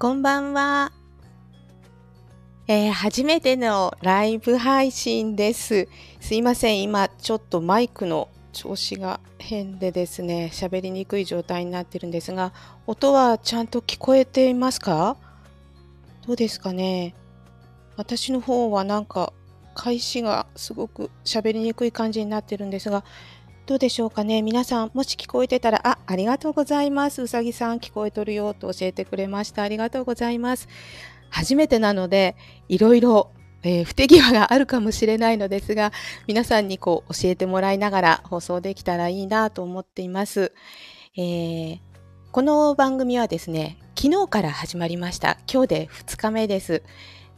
[0.00, 0.92] こんばんは。
[2.66, 5.88] えー、初めてのライブ配信です。
[6.22, 12.54] すいません、今ちょっとマイクの調子が変でですね、喋りにくい状態になってるんですが、
[12.86, 15.18] 音はちゃんと聞こえていますか？
[16.26, 17.14] どうですかね？
[17.98, 19.34] 私の方はなんか
[19.74, 23.04] 開始がすごく喋りにくい感じになってるんですが、
[23.70, 24.42] どうでしょうかね？
[24.42, 27.22] 皆さん、もし聞こえてたら、あ、ありがとうございます。
[27.22, 29.62] うさぎさん聞こえとるよと教えてくれました。
[29.62, 30.66] ありがとうございます。
[31.28, 32.34] 初めてなので、
[32.68, 33.30] いろいろ、
[33.62, 35.92] えー、不手際があるかもしれないのですが、
[36.26, 40.52] 皆さんにこう教えてもらいながら放送できたらいいなと思っています。
[41.16, 41.78] えー、
[42.32, 45.38] この番組はですね、昨日から始まりました。
[45.48, 46.82] 今日で2日目です。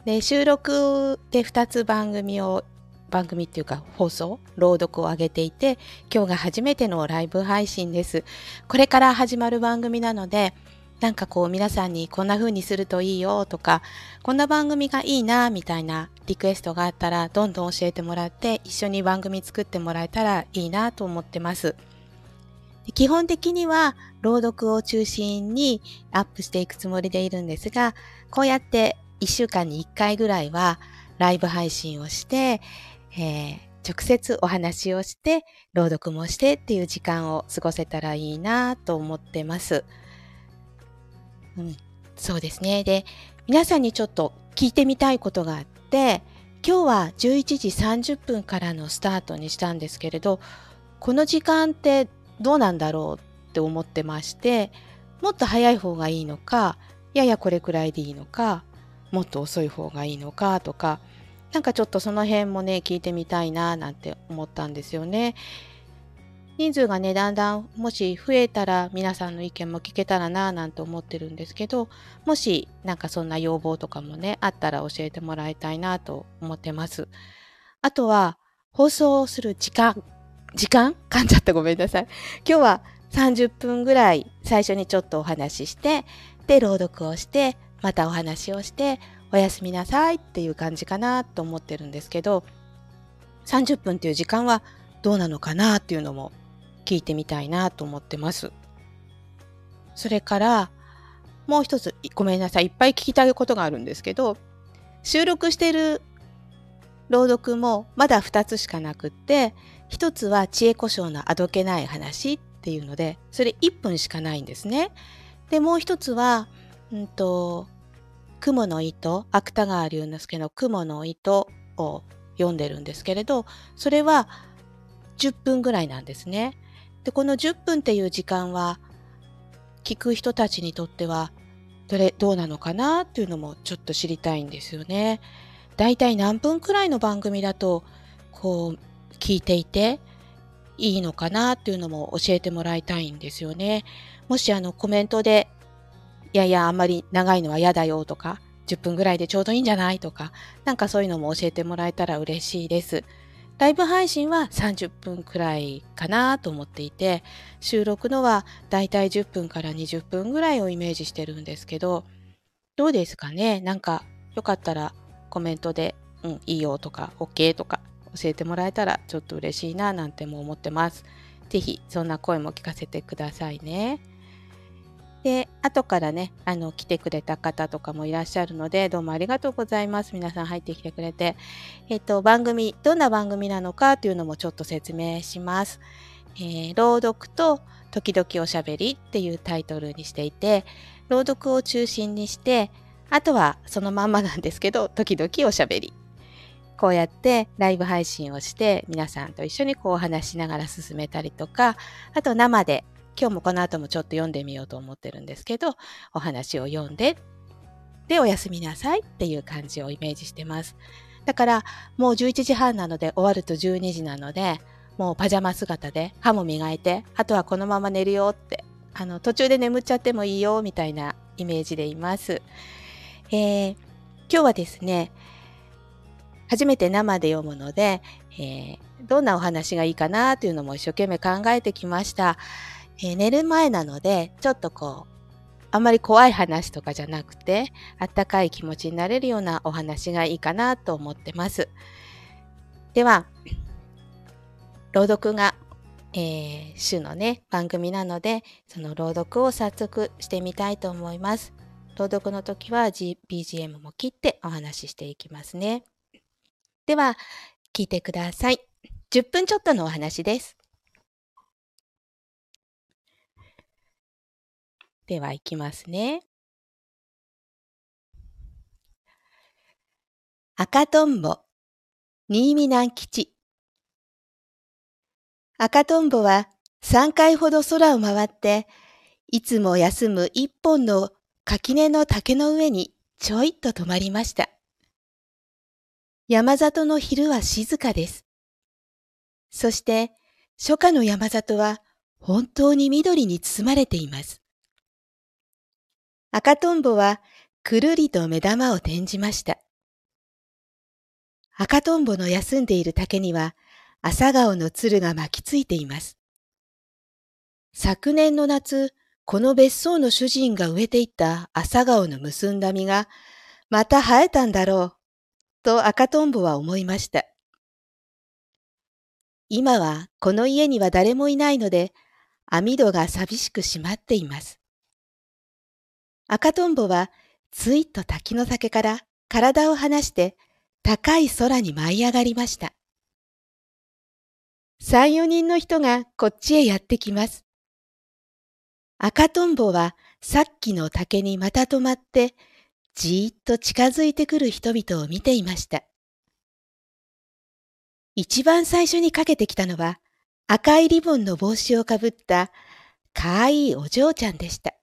[0.05, 2.65] で収録で2つ番組を
[3.13, 5.77] 番組っていうか放送朗読を上げていて
[6.11, 8.23] 今日が初めてのライブ配信です。
[8.67, 10.55] これから始まる番組なので
[10.99, 13.83] なんかこう皆さんにこんな風にするといいよとか
[14.23, 21.75] こんな番組がいいなみたいなリクエストがあったらどんどん教えてもらって一緒に番組作ってもらえたらいいなと思ってます。
[22.95, 27.93] 基本的には朗読を中心にアップしていくつもりでいるんですが
[28.29, 30.79] こうやって1週間に1回ぐらいは
[31.17, 32.61] ライブ配信をして
[33.17, 39.83] えー、直接お話をして、朗読もしてっていう時間を過ごせたらいいなと思ってます。
[41.57, 41.77] うん、
[42.15, 42.83] そうですね。
[42.83, 43.05] で、
[43.47, 46.21] 皆さんにちょっと聞いてみたいことがあって、
[46.65, 50.39] 今日は11時30分からのスタートにしたんですけれど、
[50.99, 52.07] この時間って
[52.39, 54.71] どうなんだろうって思ってまして、
[55.21, 56.77] もっと早い方がいいのか、
[57.13, 58.63] ややこれくらいでいいのか、
[59.11, 60.99] もっと遅い方がいいのかとか、
[61.53, 65.35] なんかちょっとその辺もね聞いてみたいななんて思ったんですよね。
[66.57, 71.89] 人数がねだんだんもし増えたら皆さんの意見も聞けたらななんて思ってるんですけど
[72.25, 77.07] もしなんかそんな要望とかもねあったら教えてもらいたいなと思ってます。
[77.81, 78.37] あとは
[78.71, 80.03] 放送する時間
[80.55, 80.95] 時間？
[81.09, 82.07] 噛んじゃったごめんなさい。
[82.47, 82.81] 今日は
[83.11, 86.05] 30分ぐらい最初にちょっとお話しして
[86.47, 88.99] で朗読をしてまたお話をして
[89.33, 92.43] おやすみなさいっていう感じかなと思ってるんですけど
[93.47, 94.61] 30分っていう時間は
[95.01, 96.31] どうなのかなっていうのも
[96.85, 98.51] 聞いてみたいなと思ってます。
[99.95, 100.71] それから
[101.47, 104.37] もう一つごめんなさいいっぱい聞きたいことがあるんですけど
[105.03, 106.01] 収録してる
[107.09, 109.53] 朗読もまだ2つしかなくって
[109.89, 114.91] 1つは知恵故障のあどけない話っていうのでそれ1分しかないんですね。
[115.49, 116.47] でもう1つは、
[116.91, 117.67] うんと
[118.43, 123.45] 雲の糸芥川龍之介の雲の糸を読んでるんですけれど
[123.77, 124.27] それは
[125.17, 126.57] 10分ぐらいなんですね。
[127.05, 128.81] でこの10分っていう時間は
[129.85, 131.31] 聞く人たちにとっては
[131.87, 135.21] どれどうなのかなっていうのもちょっと知りたいんですよね。
[135.77, 137.85] だいたい何分くらいの番組だと
[138.33, 140.01] こう聞いていて
[140.77, 143.85] いいのかなっていうのも教えてもらいたいんですよね。
[144.27, 145.47] もしあのコメントで
[146.33, 150.31] いやいや、あんまり長いのは嫌だよとか、10分ぐらいでちょうどいいんじゃないとか、
[150.65, 153.03] なんかそういうのも教えてもらえたら嬉しいです。
[153.59, 157.23] ライブ配信は30分くらいかなと思っていて、
[157.59, 162.03] 収録のはだいたい10分から20分ぐらいをイメージしてるんですけど、
[162.75, 163.61] どうですかね？
[163.61, 164.03] なんか
[164.35, 164.93] よかったら
[165.29, 167.79] コメントで、うん、いいよとか、OK とか
[168.15, 171.05] 教えてもらえたらちょっと嬉しいななんても思ってます。
[171.49, 173.99] ぜひそんな声も聞かせてくださいね。
[175.23, 180.11] で、後からね、あの、来てくれた方とかもいらっしゃるので、どうもありがとうございます。
[180.13, 181.37] 皆さん入ってきてくれて。
[181.87, 185.79] えっと、番組、どんな番組なのかというのもちょっと説明します。
[186.35, 190.65] えー、朗読と時々おしゃべりっていうタイトルにしていて、
[191.07, 192.69] 朗読を中心にして、
[193.09, 195.93] あとはそのまんまなんですけど、時々おしゃべり。
[196.75, 201.77] こうやってライブ配信をして皆さんと一緒にこうお話しながら進めたりとか、
[202.13, 202.83] あと生で
[203.19, 205.75] 今日もこの後もちょっと読んでみようと思ってるんですけど、
[206.13, 207.17] お話を読んで、
[208.07, 210.75] で、おやすみなさいっていう感じをイメージしてます。
[211.25, 211.63] だから、
[211.97, 214.59] もう11時半なので終わると12時なので、
[214.97, 218.63] もうパジャマ姿で歯も磨いて、あとはこのまま寝るよって、
[218.93, 222.41] あの、途中で眠っちゃってもいいよみたいなイメージでいます。
[223.31, 223.77] えー、今
[224.29, 225.11] 日はですね、
[226.49, 228.01] 初めて生で読むので、
[228.37, 232.37] えー、どんなお話がいいかなというのも一生懸命考えてきました。
[232.99, 235.13] えー、寝る前なので、ちょっとこう、
[235.71, 241.67] あんまり怖い話とかじゃなくて、あったかい気持ちになれるようなお話がいいかなと思ってます。
[242.93, 243.25] では、
[244.91, 245.55] 朗読が、
[246.13, 251.53] えー、週のね、番組なので、その朗読を早速してみたいと思います。
[251.97, 255.83] 朗読の時は BGM も切ってお話ししていきますね。
[256.85, 257.17] では、
[257.73, 258.59] 聞いてください。
[259.09, 260.55] 10分ちょっとのお話です。
[265.07, 266.21] では、いきますね。
[270.55, 271.39] 赤とんぼ、
[272.29, 273.33] 新見南吉。
[275.57, 276.47] 赤とんぼは
[276.83, 278.67] 3回ほど空を回って、
[279.31, 281.09] いつも休む一本の
[281.43, 284.49] 垣根の竹の上にちょいっと止まりました。
[286.27, 288.25] 山里の昼は静かです。
[289.49, 290.11] そして、
[290.57, 291.81] 初夏の山里は
[292.19, 294.42] 本当に緑に包まれています。
[296.35, 297.21] 赤とんぼは
[297.61, 299.59] くるりと目玉を転じました。
[301.55, 303.55] 赤とんぼの休んでいる竹には
[304.01, 306.17] 朝顔の鶴が巻きついています。
[307.71, 308.95] 昨年の夏、
[309.25, 313.07] この別荘の主人が植えていた朝顔の結んだ実が
[313.69, 314.93] また生えたんだろう、
[315.61, 317.25] と赤とんぼは思いました。
[319.49, 321.93] 今はこの家には誰もいないので、
[322.47, 324.62] 網戸が寂しく閉まっています。
[326.33, 327.11] 赤とんぼは
[327.51, 330.35] ついと滝の酒から体を離して
[330.81, 332.73] 高い空に舞い上がりました。
[334.81, 337.45] 三、四人の人がこっちへやってきます。
[338.97, 342.33] 赤とんぼはさっきの竹にまた止まって、
[342.95, 345.83] じーっと近づいてくる人々を見ていました。
[348.15, 349.99] 一番最初にかけてきたのは、
[350.47, 352.51] 赤いリボンの帽子をかぶった
[353.13, 354.73] かわいいお嬢ちゃんでした。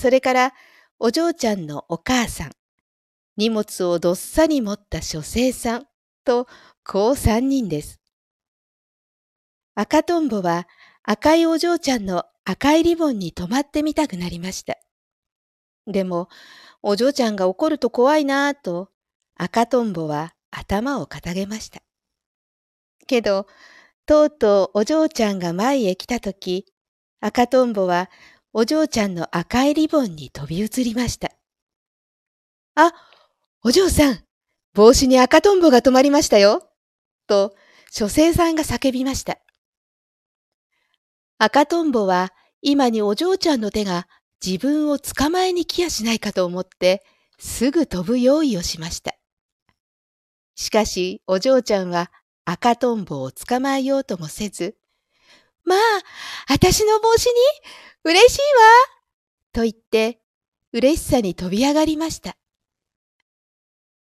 [0.00, 0.54] それから
[0.98, 2.52] お嬢ちゃんのお母さん、
[3.36, 5.86] 荷物をどっさり持った書生さん
[6.24, 6.46] と、
[6.86, 8.00] こう三人です。
[9.74, 10.66] 赤とんぼは
[11.02, 14.78] 赤いお嬢ちゃんの赤いリボンに止まってみたくなりました。
[15.86, 16.30] でも、
[16.82, 18.88] お嬢ちゃんが怒ると怖いなぁと、
[19.36, 21.82] 赤とんぼは頭をかたげました。
[23.06, 23.46] けど、
[24.06, 26.64] とうとうお嬢ちゃんが前へ来たとき、
[27.20, 28.08] 赤とんぼは
[28.52, 31.30] お嬢ちゃんの赤いリボンに飛び移りました。
[32.74, 32.92] あ、
[33.62, 34.24] お嬢さん、
[34.74, 36.68] 帽子に赤とんぼが止まりましたよ。
[37.28, 37.54] と、
[37.92, 39.38] 書生さんが叫びました。
[41.38, 44.08] 赤とんぼは今にお嬢ちゃんの手が
[44.44, 47.04] 自分を捕まえに来やしないかと思って、
[47.38, 49.14] すぐ飛ぶ用意をしました。
[50.56, 52.10] しかし、お嬢ちゃんは
[52.44, 54.76] 赤とんぼを捕まえようともせず、
[55.70, 55.78] まあ、
[56.52, 57.32] あたしの帽子に
[58.02, 58.44] 嬉しいわ
[59.52, 60.20] と言って、
[60.72, 62.36] 嬉しさに飛び上がりました。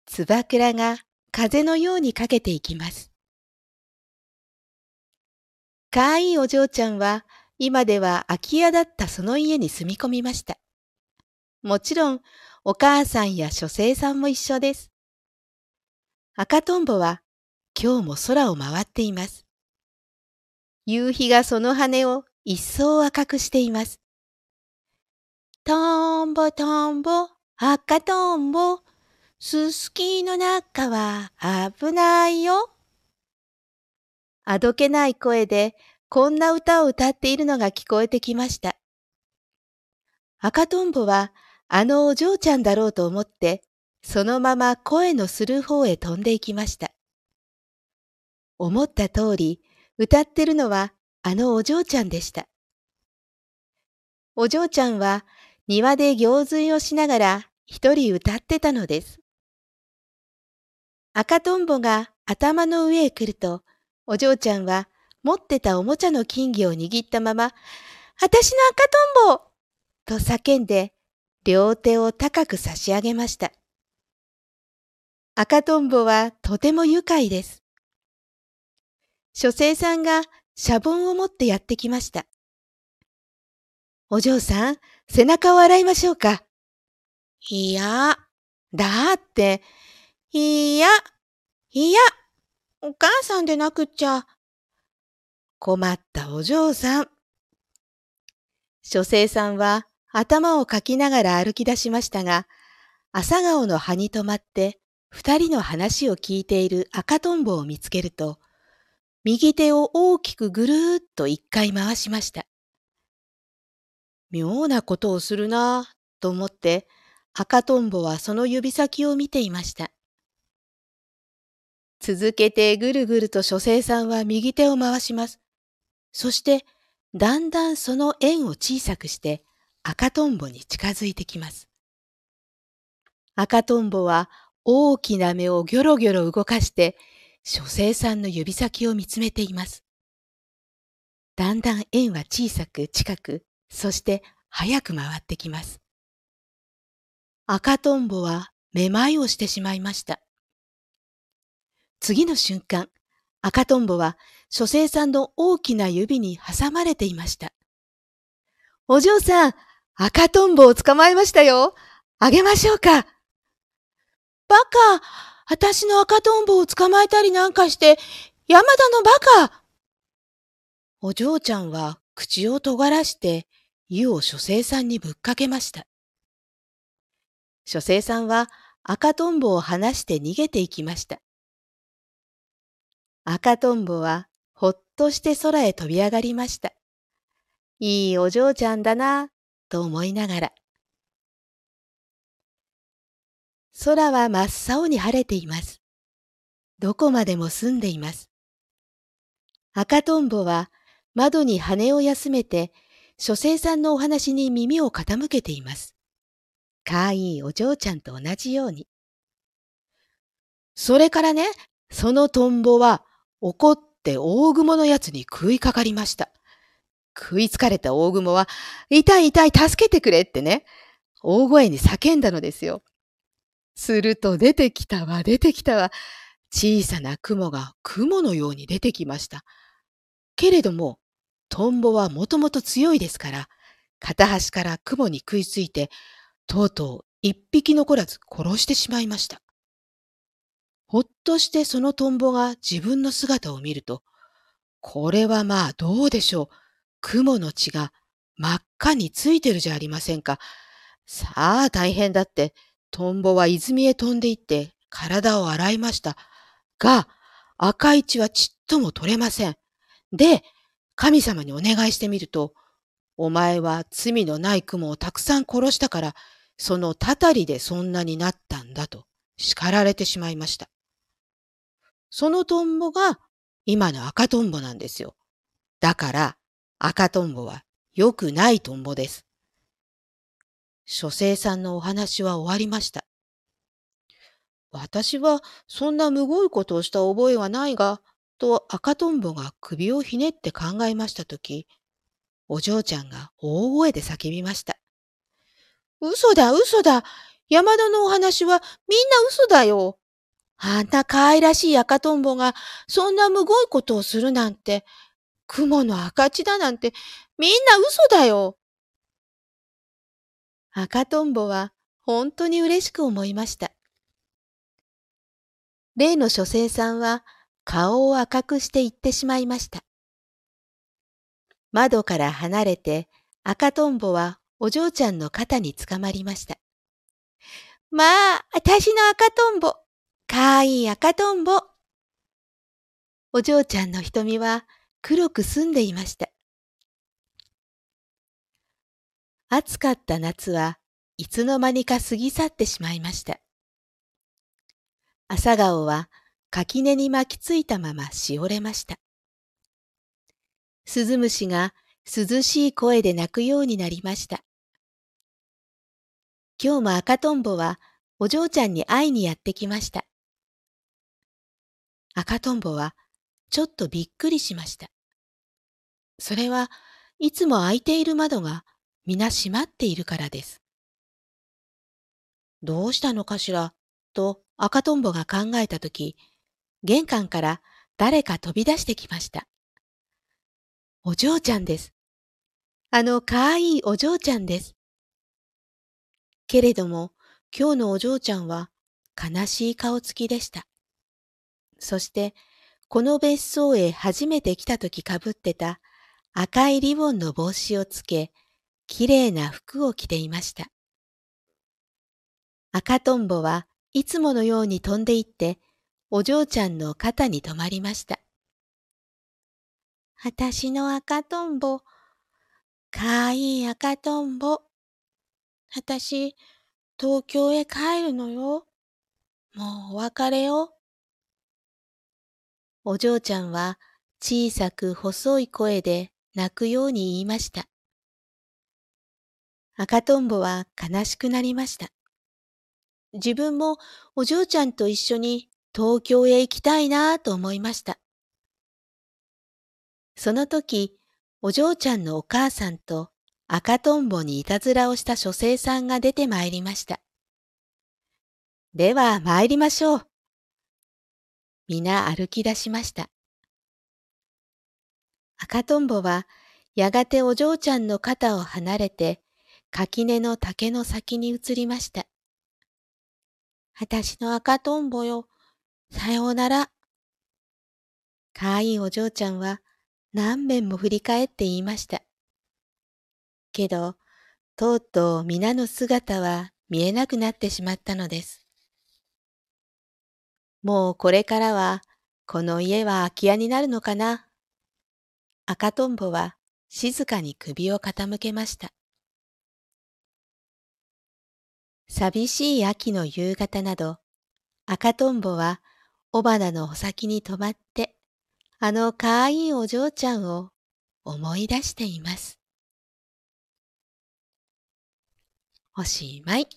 [0.05, 0.99] つばくらが
[1.29, 3.11] 風のようにかけていきます。
[5.89, 7.25] かわいいお嬢ちゃんは
[7.59, 10.57] 今では空き家だったその家に住み込みました。
[11.63, 12.21] もちろん
[12.63, 14.89] お母さんや書生さんも一緒です。
[16.33, 17.21] 赤とんぼは
[17.77, 19.45] 今日も空を回っています。
[20.91, 24.01] 夕日がその羽を一層赤くしています。
[25.63, 28.79] とんぼとんぼ、赤とんぼ、
[29.39, 31.31] すすきの中は
[31.79, 32.69] 危ないよ。
[34.43, 35.75] あどけない声で
[36.09, 38.75] こんな歌を歌っているのが聞こえてきました。
[40.39, 41.31] 赤とんぼは
[41.69, 43.61] あのお嬢ちゃんだろうと思って、
[44.03, 46.91] そのまま声のする方へ飛んでいきました。
[48.57, 49.61] 思った通り、
[49.97, 52.47] 歌ってるのはあのお嬢ちゃんでした。
[54.35, 55.25] お嬢ちゃんは
[55.67, 59.19] 庭で行水をしながら一人歌ってたのです。
[61.13, 63.63] 赤とんぼが頭の上へ来ると、
[64.07, 64.87] お嬢ちゃんは
[65.23, 67.49] 持ってたおもちゃの金魚を握ったまま、あ
[68.29, 68.83] たしの赤
[69.25, 69.41] とんぼ
[70.05, 70.93] と叫んで、
[71.43, 73.51] 両手を高く差し上げました。
[75.35, 77.60] 赤とんぼはとても愉快です。
[79.33, 80.23] 書生さんが
[80.55, 82.25] シャボンを持ってやってきました。
[84.09, 84.77] お嬢さん、
[85.09, 86.43] 背中を洗いましょうか。
[87.49, 88.19] いや、
[88.73, 89.61] だって、
[90.31, 90.87] いや、
[91.71, 91.99] いや、
[92.81, 94.27] お母さんでなくっちゃ。
[95.59, 97.07] 困ったお嬢さん。
[98.81, 102.47] 書生さんは頭をかきながら歩き出しましたが、
[103.13, 108.39] 朝顔の葉に止まって二人の話を聞いている赤とんぼを見つけると、
[109.23, 112.45] 右手を大きくぐるーっと一回回しました。
[114.31, 116.87] 妙なことをするなぁと思って
[117.33, 119.91] 赤とんぼはその指先を見ていました。
[121.99, 125.39] 続けてぐるぐると書生さんは右手を回します。
[126.11, 126.65] そして、
[127.13, 129.43] だんだんその円を小さくして、
[129.83, 131.69] 赤とんぼに近づいてきます。
[133.35, 134.31] 赤とんぼは
[134.65, 136.97] 大きな目をギョロギョロ動かして、
[137.43, 139.83] 書生さんの指先を見つめています。
[141.35, 145.79] だんだん円は小さく近く、そして早く回ってきます。
[147.47, 150.19] 赤とんぼはめまいをしてしまいました。
[151.99, 152.89] 次の瞬間、
[153.41, 154.17] 赤とんぼは
[154.49, 157.51] 書生さんの大きな指に挟まれていました。
[158.87, 159.53] お嬢さん、
[159.95, 161.75] 赤とんぼを捕まえましたよ。
[162.19, 163.07] あげましょうか。
[164.47, 167.99] バカ私の赤とんぼを捕まえたりなんかして、
[168.47, 169.63] 山田のバカ
[171.01, 173.47] お嬢ちゃんは口を尖らして
[173.89, 175.85] 湯を書生さんにぶっかけました。
[177.65, 178.49] 書生さんは
[178.83, 181.19] 赤とんぼを離して逃げていきました。
[183.25, 186.71] 赤とんぼはほっとして空へ飛び上がりました。
[187.79, 189.27] いいお嬢ちゃんだな、
[189.67, 190.51] と思いながら。
[193.83, 195.81] 空は真っ青に晴れています。
[196.77, 198.29] どこまでも澄んでいます。
[199.73, 200.69] 赤とんぼは
[201.15, 202.71] 窓に羽を休めて、
[203.17, 205.95] 書生さんのお話に耳を傾けています。
[206.83, 208.87] かわいいお嬢ちゃんと同じように。
[210.75, 211.47] それからね、
[211.89, 213.03] そのトンボは
[213.39, 216.29] 怒って大雲のやつに食いかかりました。
[217.17, 218.47] 食いつかれた大雲は、
[218.91, 220.65] 痛い痛い助けてくれってね、
[221.23, 222.83] 大声に叫んだのですよ。
[223.75, 225.91] すると出てきたわ、出てきたわ。
[226.53, 229.43] 小さな雲が雲のように出てきました。
[230.35, 230.99] けれども、
[231.49, 233.49] トンボはもともと強いですから、
[233.99, 235.89] 片端から雲に食いついて、
[236.47, 239.41] とうとう一匹残らず殺してしまいました。
[240.87, 244.03] ほっとしてそのトンボが自分の姿を見ると、
[244.81, 246.55] これはまあどうでしょう。
[246.99, 247.93] 雲の血が
[248.35, 250.39] 真っ赤についてるじゃありませんか。
[251.05, 252.53] さあ大変だって、
[252.91, 256.17] トンボは泉へ飛んで行って体を洗いました。
[256.77, 257.07] が、
[257.57, 259.55] 赤い血はちっとも取れません。
[260.11, 260.43] で、
[260.95, 262.53] 神様にお願いしてみると、
[263.17, 266.15] お前は罪のない雲をたくさん殺したから、
[266.57, 269.05] そのたたりでそんなになったんだと
[269.37, 270.69] 叱られてしまいました。
[272.09, 273.19] そのトンボが
[273.65, 275.15] 今の赤トンボなんですよ。
[275.79, 276.37] だから
[276.77, 279.25] 赤トンボは良くないトンボです。
[280.93, 283.05] 書生さんのお話は終わりました。
[284.73, 288.01] 私はそんなむごいことをした覚えはないが、
[288.37, 291.65] と赤とんぼが首をひねって考えましたとき、
[292.49, 294.77] お嬢ちゃんが大声で叫びました。
[296.01, 297.05] 嘘だ、嘘だ。
[297.47, 299.97] 山田のお話はみんな嘘だよ。
[300.57, 302.53] あんな可愛らしい赤とんぼが
[302.89, 304.83] そんなむごいことをするなんて、
[305.47, 306.91] 雲の赤血だなんて
[307.37, 308.57] みんな嘘だよ。
[310.73, 313.71] 赤とんぼは本当に嬉しく思いました。
[315.97, 317.25] 例の書生さんは
[317.63, 319.83] 顔を赤くして行ってしまいました。
[321.71, 323.07] 窓から離れて
[323.43, 326.57] 赤とんぼはお嬢ちゃんの肩につかまりました。
[327.89, 329.75] まあ、あたしの赤とんぼ。
[330.27, 331.51] かわいい赤とんぼ。
[333.33, 334.65] お嬢ちゃんの瞳は
[335.01, 336.29] 黒く澄んでいました。
[339.53, 340.79] 暑かった夏は
[341.17, 343.41] いつの間にか過ぎ去ってしまいました。
[345.27, 346.09] 朝顔は
[346.49, 348.95] 垣根に巻きついたまましおれました。
[350.85, 351.73] 鈴虫が
[352.05, 354.41] 涼しい声で鳴くようになりました。
[356.63, 357.77] 今日も赤とんぼは
[358.19, 360.05] お嬢ちゃんに会いにやってきました。
[362.15, 362.95] 赤とんぼは
[363.49, 364.87] ちょっとびっくりしました。
[366.19, 366.71] それは
[367.19, 368.63] いつも開いている窓が
[369.13, 370.61] 皆閉まっているからです。
[372.63, 373.73] どうしたのかしら？
[374.13, 376.15] と赤とんぼが考えたとき、
[376.83, 377.61] 玄関から
[377.97, 379.49] 誰か飛び出してきました。
[381.03, 381.93] お嬢ちゃんです。
[382.89, 384.77] あのかわいいお嬢ちゃんです。
[386.47, 387.11] けれども、
[387.53, 388.69] 今日のお嬢ちゃんは
[389.21, 390.65] 悲しい顔つきでした。
[391.79, 392.33] そして、
[392.87, 395.81] この別荘へ初めて来た時かぶってた
[396.31, 398.31] 赤いリボンの帽子をつけ、
[398.91, 400.69] きれいな服を着ていました。
[402.73, 405.59] 赤とんぼはいつものように飛んでいって、
[406.09, 408.19] お嬢ちゃんの肩に止まりました。
[410.21, 411.79] あたしの赤とんぼ、
[412.91, 414.61] かわいい赤とんぼ。
[415.73, 416.35] あたし、
[416.99, 418.67] 東京へ帰るのよ。
[419.55, 420.73] もうお別れよ。
[422.83, 423.79] お嬢ちゃんは
[424.19, 427.70] 小さく細い声で泣くように言いました。
[429.81, 431.87] 赤とんぼは悲しくなりました。
[433.13, 433.77] 自分も
[434.15, 437.97] お嬢ちゃんと一緒に東京へ行きたいなと思いました。
[440.15, 440.95] その時、
[441.41, 443.09] お嬢ちゃんのお母さんと
[443.47, 446.99] 赤とんぼにいたずらをした書生さんが出てまいりました。
[448.75, 450.07] では参りましょう。
[451.67, 453.09] 皆歩き出しました。
[455.39, 456.27] 赤とんぼは
[456.75, 459.23] やがてお嬢ちゃんの肩を離れて
[459.71, 462.05] 垣根の竹の先に移りました。
[463.79, 465.29] あたしの赤とんぼよ、
[465.89, 466.69] さようなら。
[468.33, 469.61] かわいいお嬢ちゃんは
[470.13, 472.01] 何遍も振り返って言いました。
[473.53, 473.95] けど、
[474.57, 478.45] とうとう皆の姿は見えなくなってしまったのです。
[480.63, 481.81] もうこれからは、
[482.25, 484.27] この家は空き家になるのかな。
[485.45, 486.35] 赤とんぼは
[486.67, 488.73] 静かに首を傾けました。
[491.93, 493.97] 寂しい秋の夕方など、
[494.65, 495.59] 赤とんぼは
[496.13, 497.95] 雄花の穂先に止まって、
[498.59, 500.51] あのかわいいお嬢ちゃんを
[501.03, 502.39] 思い出しています。
[505.77, 506.47] おしまい。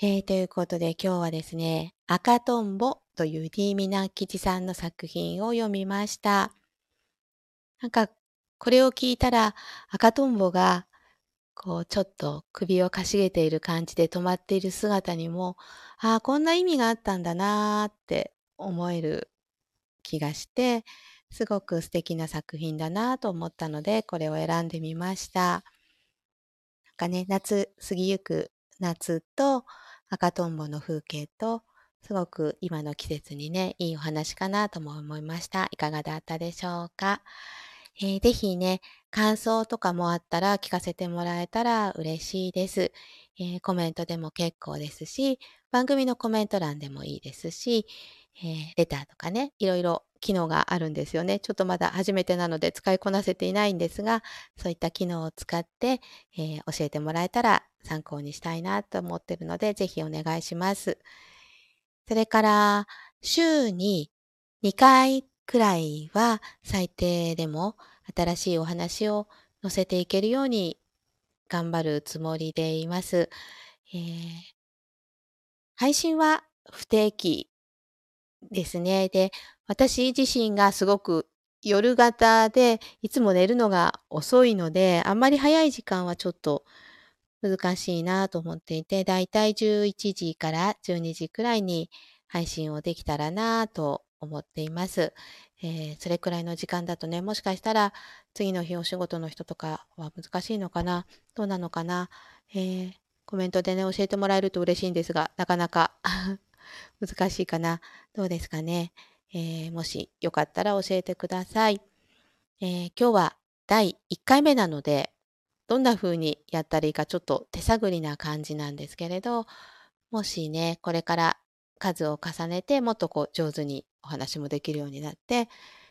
[0.00, 6.52] えー、ということで今日はですね、赤とんぼというディーミナ吉さんの作品を読みました。
[7.82, 8.08] なんか、
[8.56, 9.54] これを聞いたら
[9.90, 10.86] 赤とんぼが
[11.60, 15.56] こう、ちょっと首をかしげている感じで止まっている姿にも、
[15.98, 19.30] ああ、こんな意味があったんだなーって思える
[20.04, 20.84] 気がして、
[21.30, 25.40] すごく素敵な作品だなと思ったので、これを選んでみました。
[25.42, 29.64] なんかね、夏、過ぎゆく夏と
[30.10, 31.64] 赤とんぼの風景と、
[32.02, 35.68] すごく今の季節にね、いいお話かなとも思いました。
[35.72, 37.22] いかがだったでしょうか？
[38.00, 42.92] えー、ぜひね、感想とかもあったら聞かせてもらえたら嬉しいです。
[43.40, 45.40] えー、コメントでも結構ですし、
[45.72, 47.86] 番組のコメント欄でもいいですし、
[48.40, 51.40] えー、レターとかね、いろいろ機能があるんですよね。
[51.40, 54.22] ちょっとまだ初めてなので使いこなせていないんですが、
[54.56, 56.00] そういった機能を使って、
[56.36, 60.98] えー、教えてもらえたら参考にしたいなと思ってるので、ぜひお願いします。
[62.06, 62.86] それから、
[63.22, 64.12] 週に
[64.62, 67.76] 2回くらいは最低でも
[68.16, 69.28] 新しいお話を
[69.62, 70.78] 載せていけるように
[71.48, 73.28] 頑張るつもりでいます。
[73.92, 74.00] えー、
[75.76, 77.50] 配信は不定期
[78.50, 79.08] ですね。
[79.08, 79.32] で、
[79.66, 81.28] 私自身がすごく
[81.62, 86.64] 夜型でいつも寝るのが遅いので、あんまり早い時間はちょっと
[87.42, 91.90] 難しいなと思っていて、だいたい11時から12時くらいに
[92.28, 95.12] 配信をできたらなと思っています。
[95.62, 97.92] えー、それくらいの時間だとね、もしかしたら
[98.34, 102.10] 次の日お仕事の人とかは難しいのかなどうなのかな、
[102.54, 102.92] えー、
[103.26, 105.92] コメントでね、教えてもらえると嬉しいんですが、なかなか
[107.00, 107.80] 難しいかな
[108.14, 108.92] どうですかね、
[109.32, 111.80] えー、もしよかったら教えてください。
[112.60, 113.36] え今日は
[113.68, 115.12] 第1回目なので、
[115.68, 119.46] どんな風にやったらいいかちょっと手探りな感じなんですけれど、
[120.10, 121.38] もしね、これから
[121.78, 125.50] 数を重ねてもっとこう上手にお話もできるようになって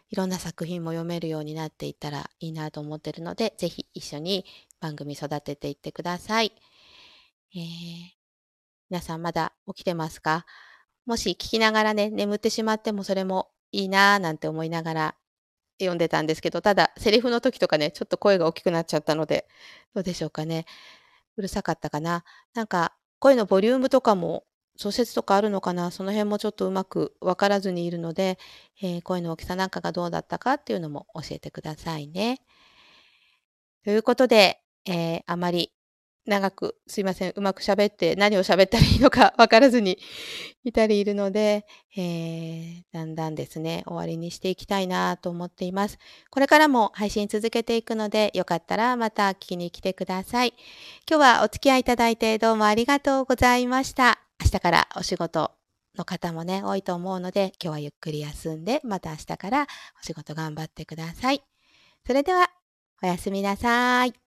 [0.10, 4.44] いろんな作品も読めるようになっていったらいいなと思ってるので是非一緒に
[4.80, 6.52] 番組育てていってください。
[7.56, 7.62] えー、
[8.90, 10.46] 皆さんまだ起きてますか？
[11.06, 15.16] もし聞きながらね眠ってしまってもそれもいいなーなんて思いながら
[15.80, 19.48] 読んでたんですけどただセリフの時とかねちょっと声が大きくなっちゃったので
[19.94, 20.66] どうでしょうかね。
[21.38, 22.24] うるさかったかな？
[22.56, 24.46] なんか声のボリュームとかも
[24.78, 25.92] 小説とかあるのかな？
[25.92, 28.40] その辺もちょっとうまくわからずにいるので、
[28.82, 32.42] えー、声の大きさなんかがどうだったかっていうのも教えてくださいね。
[33.84, 35.74] ということで、えー、あまり
[36.26, 39.98] 長くすいません、うまく喋って何を喋ったらいいのかわからずに
[40.66, 46.00] いたりいるので、えー、だんだんですね、終わりにしていきたいなと思っています。
[46.30, 50.54] これからも配信続けていくので、よかったらまた聞きに来てください。
[51.10, 54.27] 今日はお付き合いいただいてどうもありがとうございました。
[54.44, 55.52] 明日からお仕事
[55.98, 59.68] の方もね、多いと思うので、今日はゆっくり休んで、また明日から
[60.02, 61.44] お仕事頑張ってください。
[62.06, 62.50] それでは、
[63.02, 64.27] おやすみなさい。